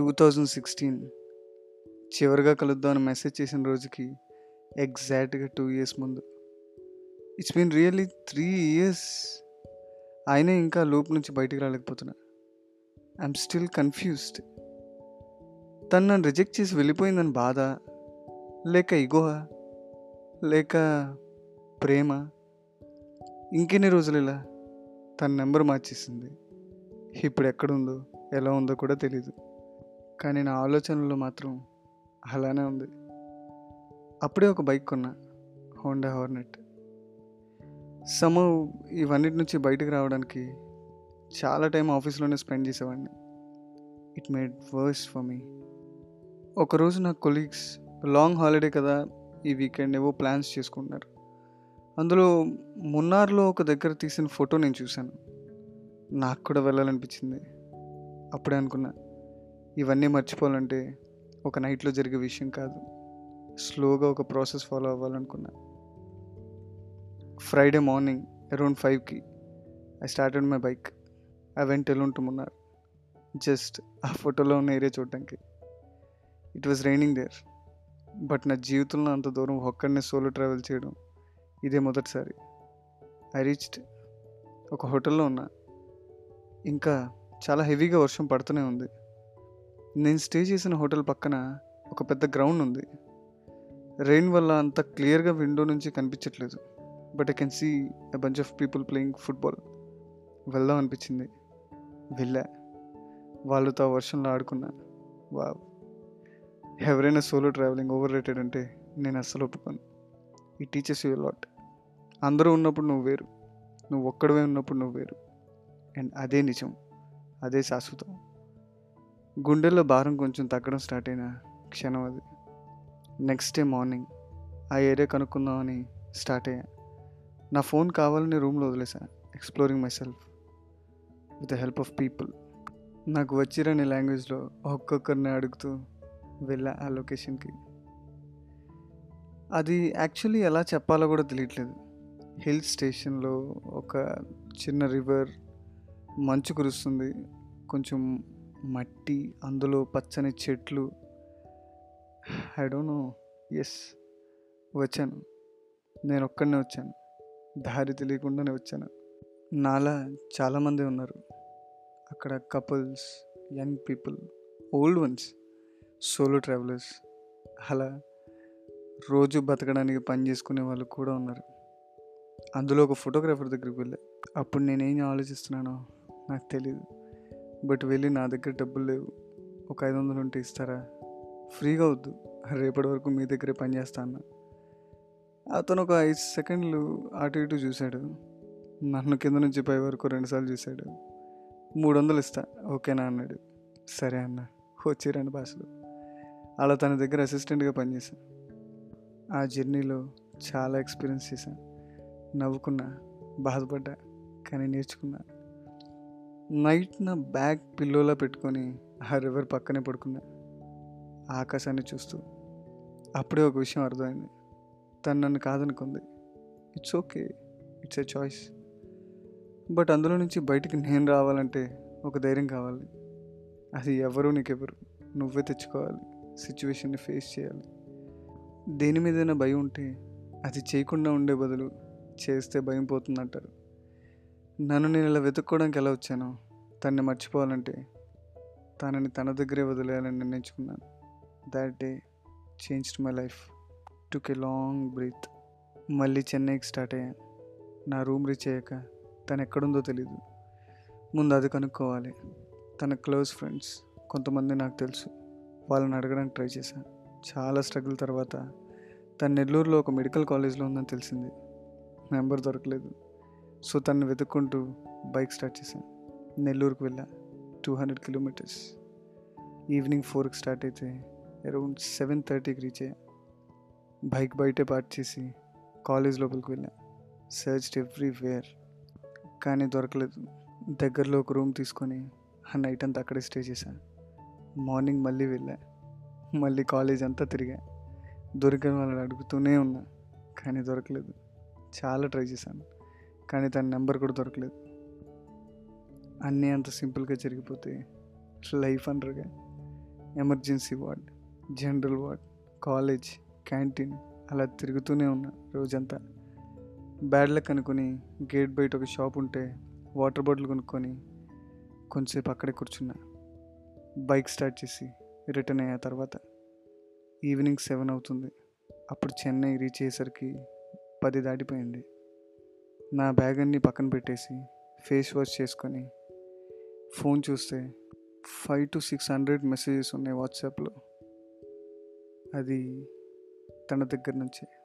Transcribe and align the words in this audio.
Two 0.00 0.12
thousand 0.12 0.48
sixteen 0.48 1.06
చివరిగా 1.98 2.54
కలుద్దాం 2.54 2.90
అని 2.90 3.04
మెసేజ్ 3.04 3.40
చేసిన 3.40 3.62
రోజుకి 3.62 4.12
ఎగ్జాక్ట్గా 4.78 5.46
టూ 5.46 5.68
ఇయర్స్ 5.68 6.00
ముందు. 6.00 6.22
It's 7.38 7.58
mean 7.58 7.70
really 7.70 8.04
three 8.04 8.44
years 8.44 9.42
అయినా 10.28 10.52
ఇంకా 10.52 10.84
లూప్ 10.84 11.12
నుంచి 11.12 11.32
బయటికి 11.32 11.62
రాలేకపోతున్నా. 11.62 12.14
ఐఎమ్ 13.20 13.34
స్టిల్ 13.34 13.68
కన్ఫ్యూజ్డ్ 13.68 14.42
తను 15.92 16.06
నన్ను 16.06 16.26
రిజెక్ట్ 16.26 16.60
చేసి 16.60 16.76
వెళ్ళిపోయిందని 16.76 17.30
బాధ 17.30 17.58
లేక 18.68 18.92
ఇగోహ 18.92 19.46
లేక 20.44 20.72
ప్రేమ? 21.82 22.28
ఇంకెన్ని 23.54 23.88
రోజులు 23.88 24.18
ఇలా? 24.18 24.44
తన 25.20 25.26
నెంబర్ 25.26 25.62
మార్చేసింది. 25.62 26.30
ఇప్పుడు 27.24 27.48
ఎక్కడుందో 27.48 28.04
ఎలా 28.32 28.52
ఉందో 28.52 28.74
కూడా 28.74 28.94
తెలీదు. 28.94 29.49
కానీ 30.20 30.42
నా 30.42 30.52
ఆలోచనలు 30.52 31.14
మాత్రం 31.14 31.60
అలానే 32.32 32.62
ఉంది. 32.62 32.84
అప్పుడే 34.22 34.46
ఒక 34.46 34.60
బైక్ 34.60 34.88
కొన్నా 34.88 35.14
హోండా 35.84 36.14
హార్నెట్. 36.14 36.56
సమ 38.04 38.68
ఇవన్నిటి 38.92 39.36
నుంచి 39.36 39.58
బయటకు 39.58 39.90
రావడానికి 39.90 40.40
చాలా 41.44 41.68
టైం 41.68 41.90
ఆఫీస్లోనే 41.90 42.36
స్పెండ్ 42.36 42.68
చేసేవాడిని. 42.68 43.08
It 44.16 44.32
made 44.32 44.74
worse 44.74 45.08
for 45.08 45.22
me. 45.22 45.40
ఒకరోజు 46.62 47.00
నా 47.00 47.12
కొలీగ్స్ 47.12 47.80
లాంగ్ 48.06 48.36
హాలిడే 48.36 48.70
కదా 48.70 49.06
ఈ 49.46 49.54
వీకెండ్ 49.54 49.96
ఏవో 49.96 50.10
ప్లాన్స్ 50.10 50.58
చేసుకుంటున్నారు. 50.58 51.20
అందులో 52.00 52.44
మున్నార్లో 52.76 53.50
ఒక 53.50 53.62
దగ్గర 53.62 53.92
తీసిన 53.92 54.26
ఫోటో 54.26 54.56
నేను 54.56 54.74
చూశాను. 54.82 55.12
నాకు 56.12 56.42
కూడా 56.42 56.60
వెళ్ళాలనిపించింది. 56.60 57.40
అప్పుడే 58.34 58.56
అనుకున్నా 58.56 58.92
ఇవన్నీ 59.80 60.06
మర్చిపోవాలంటే 60.06 60.98
ఒక 61.46 61.58
నైట్లో 61.58 61.90
జరిగే 61.90 62.16
విషయం 62.16 62.50
కాదు. 62.50 62.80
స్లోగా 63.56 64.10
ఒక 64.10 64.30
ప్రాసెస్ 64.30 64.66
ఫాలో 64.66 64.90
అవ్వాలనుకున్నా. 64.90 65.50
ఫ్రైడే 67.36 67.78
మార్నింగ్ 67.78 68.22
అరౌండ్ 68.52 68.76
ఫైవ్కి 68.76 69.22
I 70.04 70.06
started 70.06 70.44
my 70.44 70.58
bike. 70.58 70.86
I 71.58 71.64
went 71.64 71.86
to 71.92 72.20
Munnar. 72.20 72.50
Just 73.36 73.82
ఆ 74.04 74.08
ఫోటోలో 74.08 74.56
ఉన్న 74.56 74.70
ఏరియా 74.70 74.90
చూడటానికి 74.98 75.38
it 76.56 76.66
was 76.66 76.86
raining 76.86 77.14
there. 77.14 77.48
But 78.16 78.42
నా 78.46 78.54
జీవితంలో 78.54 79.12
అంత 79.12 79.28
దూరం 79.28 79.58
ఒక్కడనే 79.58 80.00
సోలో 80.00 80.28
ట్రావెల్ 80.28 80.62
చేయడం 80.72 80.94
ఇదే 81.64 81.78
మొదటిసారి. 81.78 82.34
ఐ 83.36 83.42
రీచ్డ్ 83.42 83.84
ఒక 84.72 84.86
హోటల్లో 84.86 85.24
ఉన్నా. 85.24 85.48
ఇంకా 86.66 87.10
చాలా 87.50 87.64
హెవీగా 87.64 87.98
వర్షం 87.98 88.26
పడుతూనే 88.26 88.62
ఉంది. 88.62 88.88
నేను 89.96 90.18
స్టే 90.18 90.42
చేసిన 90.42 90.74
హోటల్ 90.74 91.04
పక్కన 91.08 91.58
ఒక 91.90 92.02
పెద్ద 92.02 92.24
గ్రౌండ్ 92.24 92.62
ఉంది. 92.62 92.86
రెయిన్ 94.04 94.28
వల్ల 94.28 94.52
అంత 94.52 94.80
క్లియర్గా 94.80 95.32
విండో 95.32 95.64
నుంచి 95.64 95.90
కనిపించట్లేదు. 95.90 96.58
But 97.16 97.30
I 97.30 97.32
can 97.32 97.50
see 97.50 97.90
a 98.14 98.16
bunch 98.16 98.40
of 98.40 98.52
people 98.60 98.84
playing 98.84 99.12
football 99.18 99.56
వెళ్దాం 100.50 100.76
అనిపించింది. 100.76 101.28
వెళ్ళా. 102.18 102.44
వాళ్ళతో 103.46 103.84
ఆ 103.84 103.86
వర్షంలో 103.86 104.30
ఆడుకున్నా. 104.30 104.70
వా 105.32 105.54
ఎవరైనా 106.80 107.20
సోలో 107.20 107.50
ట్రావెలింగ్ 107.50 107.90
ఓవర్ 107.90 108.12
రేటెడ్ 108.12 108.38
అంటే 108.38 108.80
నేను 108.98 109.18
అస్సలు 109.18 109.44
ఒప్పుకోను. 109.44 109.78
ఈ 110.62 110.64
టీచర్స్ 110.64 111.06
యూ 111.06 111.16
లాట్ 111.16 111.46
అందరూ 112.22 112.52
ఉన్నప్పుడు 112.52 112.86
నువ్వు 112.86 113.04
వేరు. 113.04 113.24
నువ్వు 113.92 114.08
ఒక్కడవే 114.08 114.42
ఉన్నప్పుడు 114.42 114.78
నువ్వు 114.78 114.98
వేరు. 114.98 115.16
అండ్ 115.98 116.12
అదే 116.16 116.42
నిజం. 116.42 116.74
అదే 117.44 117.62
శాశ్వతం. 117.62 118.29
గుండెల్లో 119.38 119.82
భారం 119.82 120.16
కొంచెం 120.16 120.46
తగ్గడం 120.46 120.78
స్టార్ట్ 120.78 121.08
అయిన 121.08 121.36
క్షణం 121.68 122.02
అది. 122.02 122.20
నెక్స్ట్ 123.26 123.58
డే 123.58 123.62
మార్నింగ్ 123.62 124.06
ఆ 124.72 124.78
ఏరియా 124.78 125.06
కనుక్కుందామని 125.06 125.86
స్టార్ట్ 126.14 126.48
అయ్యా. 126.48 126.62
నా 127.52 127.60
ఫోన్ 127.60 127.90
కావాలని 127.90 128.38
రూమ్లో 128.38 128.68
వదిలేసా 128.68 129.00
exploring 129.34 129.82
myself 129.88 130.16
with 131.40 131.50
the 131.50 131.54
help 131.54 131.80
of 131.80 131.92
people 132.00 132.28
నాకు 133.08 133.38
వచ్చిరని 133.38 133.84
లాంగ్వేజ్లో 133.84 134.50
ఒక్కొక్కరిని 134.66 135.28
అడుగుతూ 135.28 135.80
వెళ్ళా 136.42 136.78
ఆ 136.82 136.88
లొకేషన్కి 136.88 137.48
అది 139.52 139.94
యాక్చువల్లీ 139.96 140.42
ఎలా 140.42 140.60
చెప్పాలో 140.60 141.06
కూడా 141.06 141.22
తెలియట్లేదు. 141.22 141.74
హిల్ 142.42 142.60
స్టేషన్లో 142.60 143.38
ఒక 143.66 143.96
చిన్న 144.52 144.86
రివర్ 144.86 145.28
మంచు 146.20 146.52
కురుస్తుంది 146.52 147.14
కొంచెం 147.68 148.24
మట్టి 148.64 149.34
అందులో 149.44 149.84
పచ్చని 149.84 150.28
చెట్లు. 150.28 150.90
ఐ 152.60 152.68
డోంట్ 152.68 152.86
నో 152.86 153.14
ఎస్ 153.52 153.96
వచ్చాను. 154.76 155.22
నేను 156.04 156.24
ఒక్కడనే 156.24 156.58
వచ్చాను. 156.58 156.92
దారి 157.58 157.92
తెలియకుండానే 157.92 158.52
వచ్చాను. 158.52 158.88
నాలా 159.52 160.16
చాలామంది 160.40 160.82
ఉన్నారు. 160.82 161.14
అక్కడ 162.12 162.40
couples 162.52 163.34
young 163.52 163.76
people 163.88 164.18
old 164.74 164.98
ones 164.98 165.34
solo 166.02 166.38
travellers 166.38 167.06
అలా 167.70 168.00
రోజు 169.10 169.38
బతకడానికి 169.38 169.98
పని 169.98 170.30
చేసుకునే 170.30 170.62
వాళ్ళు 170.62 170.84
కూడా 170.84 171.12
ఉన్నారు. 171.12 171.42
అందులో 172.58 172.84
ఒక 172.84 172.92
ఫోటోగ్రాఫర్ 172.92 173.48
దగ్గరికి 173.48 173.78
వెళ్ళా. 173.78 173.96
అప్పుడు 174.36 174.62
నేనేం 174.62 175.04
ఆలోచిస్తున్నానో 175.04 175.86
నాకు 176.30 176.48
తెలియదు 176.50 176.99
బట్ 177.64 177.84
వెళ్ళి 177.84 178.10
నా 178.10 178.26
దగ్గర 178.26 178.50
డబ్బులు 178.50 178.84
లేవు. 178.84 179.06
ఒక 179.70 179.84
ఐదు 179.84 179.96
వందలు 179.96 180.20
ఉంటే 180.20 180.40
ఇస్తారా? 180.40 180.86
ఫ్రీగా 181.58 181.90
వద్దు. 181.90 182.14
రేపటి 182.52 182.88
వరకు 182.88 183.10
మీ 183.10 183.26
దగ్గరే 183.26 183.52
పనిచేస్తా 183.52 184.02
అన్న. 184.02 184.16
అతను 185.54 185.82
ఒక 185.82 185.90
ఐదు 185.90 186.34
సెకండ్లు 186.34 187.10
అటు 187.14 187.38
ఇటు 187.38 187.54
చూశాడు. 187.54 187.98
నన్ను 188.84 189.16
కింద 189.16 189.36
నుంచి 189.36 189.62
పై 189.62 189.78
వరకు 189.78 190.08
రెండుసార్లు 190.08 190.48
చూశాడు. 190.48 190.84
మూడు 191.78 191.98
వందలు 191.98 192.18
ఇస్తా. 192.18 192.44
ఓకేనా 192.66 193.04
అన్నాడు. 193.04 193.36
సరే 193.88 194.18
అన్న. 194.18 194.46
వచ్చి 194.88 195.12
రెండు 195.12 195.30
భాషలు 195.30 195.64
అలా 196.60 196.74
తన 196.74 196.96
దగ్గర 196.96 197.22
అసిస్టెంట్గా 197.22 197.72
పనిచేశాను 197.72 198.30
ఆ 199.36 199.44
జర్నీలో 199.44 200.08
చాలా 200.56 200.78
ఎక్స్పీరియన్స్ 200.78 201.32
చేశాను 201.32 201.70
నవ్వుకున్నా 202.36 202.98
బాధపడ్డా 203.38 203.96
కానీ 204.48 204.66
నేర్చుకున్నా. 204.66 205.18
నైట్ 206.52 207.04
నా 207.04 207.14
బ్యాగ్ 207.14 207.80
పిల్లోలా 207.80 208.14
పెట్టుకొని 208.14 208.78
ఆ 209.12 209.18
రివర్ 209.18 209.46
పక్కనే 209.52 209.80
పడుకున్నా. 209.80 210.20
ఆకాశాన్ని 211.36 211.82
చూస్తూ. 211.94 212.18
అప్పుడే 213.16 213.42
ఒక 213.42 213.58
విషయం 213.58 213.84
అర్థమైంది. 213.84 214.26
తను 215.06 215.20
నన్ను 215.20 215.38
కాదనుకుంది. 215.38 215.98
It's 216.76 216.96
okay. 216.96 217.20
It's 217.84 217.98
a 217.98 218.02
choice. 218.16 218.50
But 219.72 219.90
అందులో 219.90 220.16
నుంచి 220.16 220.40
బయటికి 220.40 220.76
నేను 220.76 221.06
రావాలంటే 221.06 221.86
ఒక 222.04 222.18
ధైర్యం 222.18 222.46
కావాలి. 222.46 222.84
అది 223.74 223.94
ఎవరు 223.94 224.28
నీకెవరు. 224.28 224.76
నువ్వే 225.16 225.42
తెచ్చుకోవాలి. 225.42 225.98
సిచ్యువేషన్ని 226.36 226.96
ఫేస్ 226.96 227.38
చేయాలి. 227.38 227.62
దేని 228.76 228.98
మీదైనా 228.98 229.32
భయం 229.32 229.60
ఉంటే 229.60 229.84
అది 230.44 230.58
చేయకుండా 230.58 231.10
ఉండే 231.10 231.34
బదులు 231.34 231.70
చేస్తే 232.30 232.60
భయం 232.60 232.84
పోతుందంటారు. 232.84 233.59
నన్ను 234.60 234.88
నేను 234.88 235.06
ఇలా 235.06 235.20
వెతుక్కోవడానికి 235.20 235.78
ఎలా 235.78 235.90
వచ్చానో? 235.90 236.36
తన్ని 236.84 237.02
మర్చిపోవాలంటే 237.02 237.86
తనని 238.82 239.08
తన 239.08 239.30
దగ్గరే 239.30 239.62
వదిలేయాలని 239.62 240.18
నిర్ణయించుకున్నాను. 240.18 241.00
That 241.54 241.72
day 241.72 242.02
changed 242.38 243.02
my 243.02 243.12
life 243.12 243.50
took 244.12 244.30
a 244.30 244.34
long 244.34 244.90
breath 244.90 245.30
మళ్ళీ 245.92 246.20
చెన్నైకి 246.20 246.66
స్టార్ట్ 246.66 246.94
అయ్యాను. 246.94 247.14
నా 247.88 248.02
రూమ్ 248.02 248.26
రీచ్ 248.26 248.48
అయ్యాక 248.48 248.82
తను 249.30 249.42
ఎక్కడుందో 249.42 249.80
తెలీదు. 249.80 250.18
ముందు 251.16 251.34
అది 251.34 251.48
కనుక్కోవాలి. 251.48 252.14
తన 252.82 252.94
క్లోజ్ 252.94 253.30
ఫ్రెండ్స్ 253.30 253.82
కొంతమంది 254.10 254.54
నాకు 254.54 254.78
తెలుసు. 254.78 255.08
వాళ్ళని 255.70 255.94
అడగడానికి 255.94 256.34
ట్రై 256.34 256.46
చేశాను 256.46 256.84
చాలా 257.36 257.60
స్ట్రగుల్ 257.60 257.96
తర్వాత 257.96 258.36
తను 259.22 259.34
నెల్లూరులో 259.34 259.78
ఒక 259.78 259.90
మెడికల్ 259.90 260.26
కాలేజ్లో 260.26 260.66
ఉందని 260.66 260.84
తెలిసింది. 260.84 261.30
నెంబర్ 262.12 262.40
దొరకలేదు. 262.40 263.09
సో 263.62 263.78
తను 263.78 264.06
వెతుక్కుంటూ 264.06 264.74
బైక్ 265.06 265.32
స్టార్ట్ 265.32 265.58
చేశాను. 265.58 266.00
నెల్లూరుకు 266.40 266.84
వెళ్ళా. 266.84 267.06
Two 267.64 267.74
hundred 267.74 267.98
kilometres. 267.98 268.76
ఈవినింగ్ 269.70 270.02
ఫోర్కి 270.02 270.36
స్టార్ట్ 270.36 270.64
అయితే 270.64 271.04
అరౌండ్ 271.46 271.78
సెవెన్ 271.78 272.22
థర్టీకి 272.30 272.60
రీచ్ 272.60 272.82
అయ్యా. 272.82 272.94
బైక్ 274.04 274.36
బయటే 274.36 274.62
పార్క్ 274.62 275.00
చేసి 275.00 275.34
కాలేజ్ 275.86 276.20
లోపలికి 276.20 276.50
వెళ్ళా. 276.50 276.68
Search 277.30 277.78
everywhere. 277.78 278.44
కానీ 279.42 279.66
దొరకలేదు. 279.66 280.26
దగ్గరలో 280.82 281.20
ఒక 281.20 281.32
రూమ్ 281.32 281.52
తీసుకొని 281.52 282.10
ఆ 282.54 282.58
నైట్ 282.58 282.84
అంతా 282.84 283.00
అక్కడే 283.00 283.20
స్టే 283.20 283.40
చేశాను 283.40 283.80
మార్నింగ్ 284.60 285.02
మళ్ళీ 285.02 285.26
వెళ్ళా. 285.26 285.56
మళ్ళీ 286.34 286.62
కాలేజ్ 286.62 287.02
అంతా 287.02 287.24
తిరిగా. 287.24 287.58
దొరికిన 288.36 288.70
వాళ్ళని 288.70 289.00
అడుగుతూనే 289.00 289.56
ఉన్నా. 289.56 289.84
కానీ 290.38 290.62
దొరకలేదు. 290.62 291.14
చాలా 291.84 292.06
ట్రై 292.06 292.22
చేశాను. 292.22 292.79
కానీ 293.30 293.48
తన 293.48 293.60
నెంబర్ 293.60 293.98
కూడా 293.98 294.12
దొరకలేదు. 294.12 294.52
అన్నీ 296.24 296.50
అంత 296.50 296.70
సింపుల్గా 296.70 297.14
జరిగిపోతే 297.14 297.86
life 298.54 298.88
అండర్గా. 298.88 299.24
Emergency 300.18 300.74
ward 300.74 301.02
general 301.54 301.96
ward 301.96 302.22
college 302.62 303.06
canteen 303.48 303.92
అలా 304.30 304.44
తిరుగుతూనే 304.44 305.06
ఉన్నా 305.06 305.32
రోజంతా. 305.54 305.98
బ్యాడ్ 307.04 307.30
లక్ 307.30 307.50
అనుకుని 307.50 307.98
గేట్ 308.22 308.50
బయట 308.50 308.76
ఒక 308.76 308.84
షాప్ 308.84 309.18
ఉంటే 309.18 309.56
వాటర్ 309.96 310.24
బాటిల్ 310.24 310.46
కొనుక్కొని 310.46 311.00
కొంచెంసేపు 311.90 312.30
అక్కడే 312.30 312.52
కూర్చున్నా. 312.52 312.94
బైక్ 313.98 314.28
స్టార్ట్ 314.28 314.64
చేసి 314.64 314.90
రిటర్న్ 315.32 315.60
అయ్యా 315.60 315.76
తర్వాత 315.76 316.10
ఈవినింగ్ 317.24 317.56
సెవెన్ 317.56 317.90
అవుతుంది. 317.90 318.32
అప్పుడు 318.90 319.12
చెన్నై 319.26 319.56
రీచ్ 319.56 319.82
అయ్యేసరికి 319.82 320.44
పది 321.04 321.20
దాటిపోయింది. 321.20 321.84
నా 322.94 323.10
బ్యాగ్ 323.10 323.40
అన్ని 323.40 323.58
పక్కన 323.58 323.88
పెట్టేసి 323.88 324.42
ఫేస్ 324.80 325.16
వాష్ 325.16 325.40
చేసుకొని 325.40 325.88
ఫోన్ 326.94 327.22
చూస్తే 327.30 327.72
five 328.26 328.68
to 328.68 328.78
six 328.78 329.10
hundred 329.10 329.44
messages 329.44 329.94
ఉన్నాయి 329.94 330.18
వాట్సాప్లో. 330.18 330.70
అది 332.34 332.88
తన 333.70 333.84
దగ్గర 333.84 334.14
నుంచే. 334.16 334.59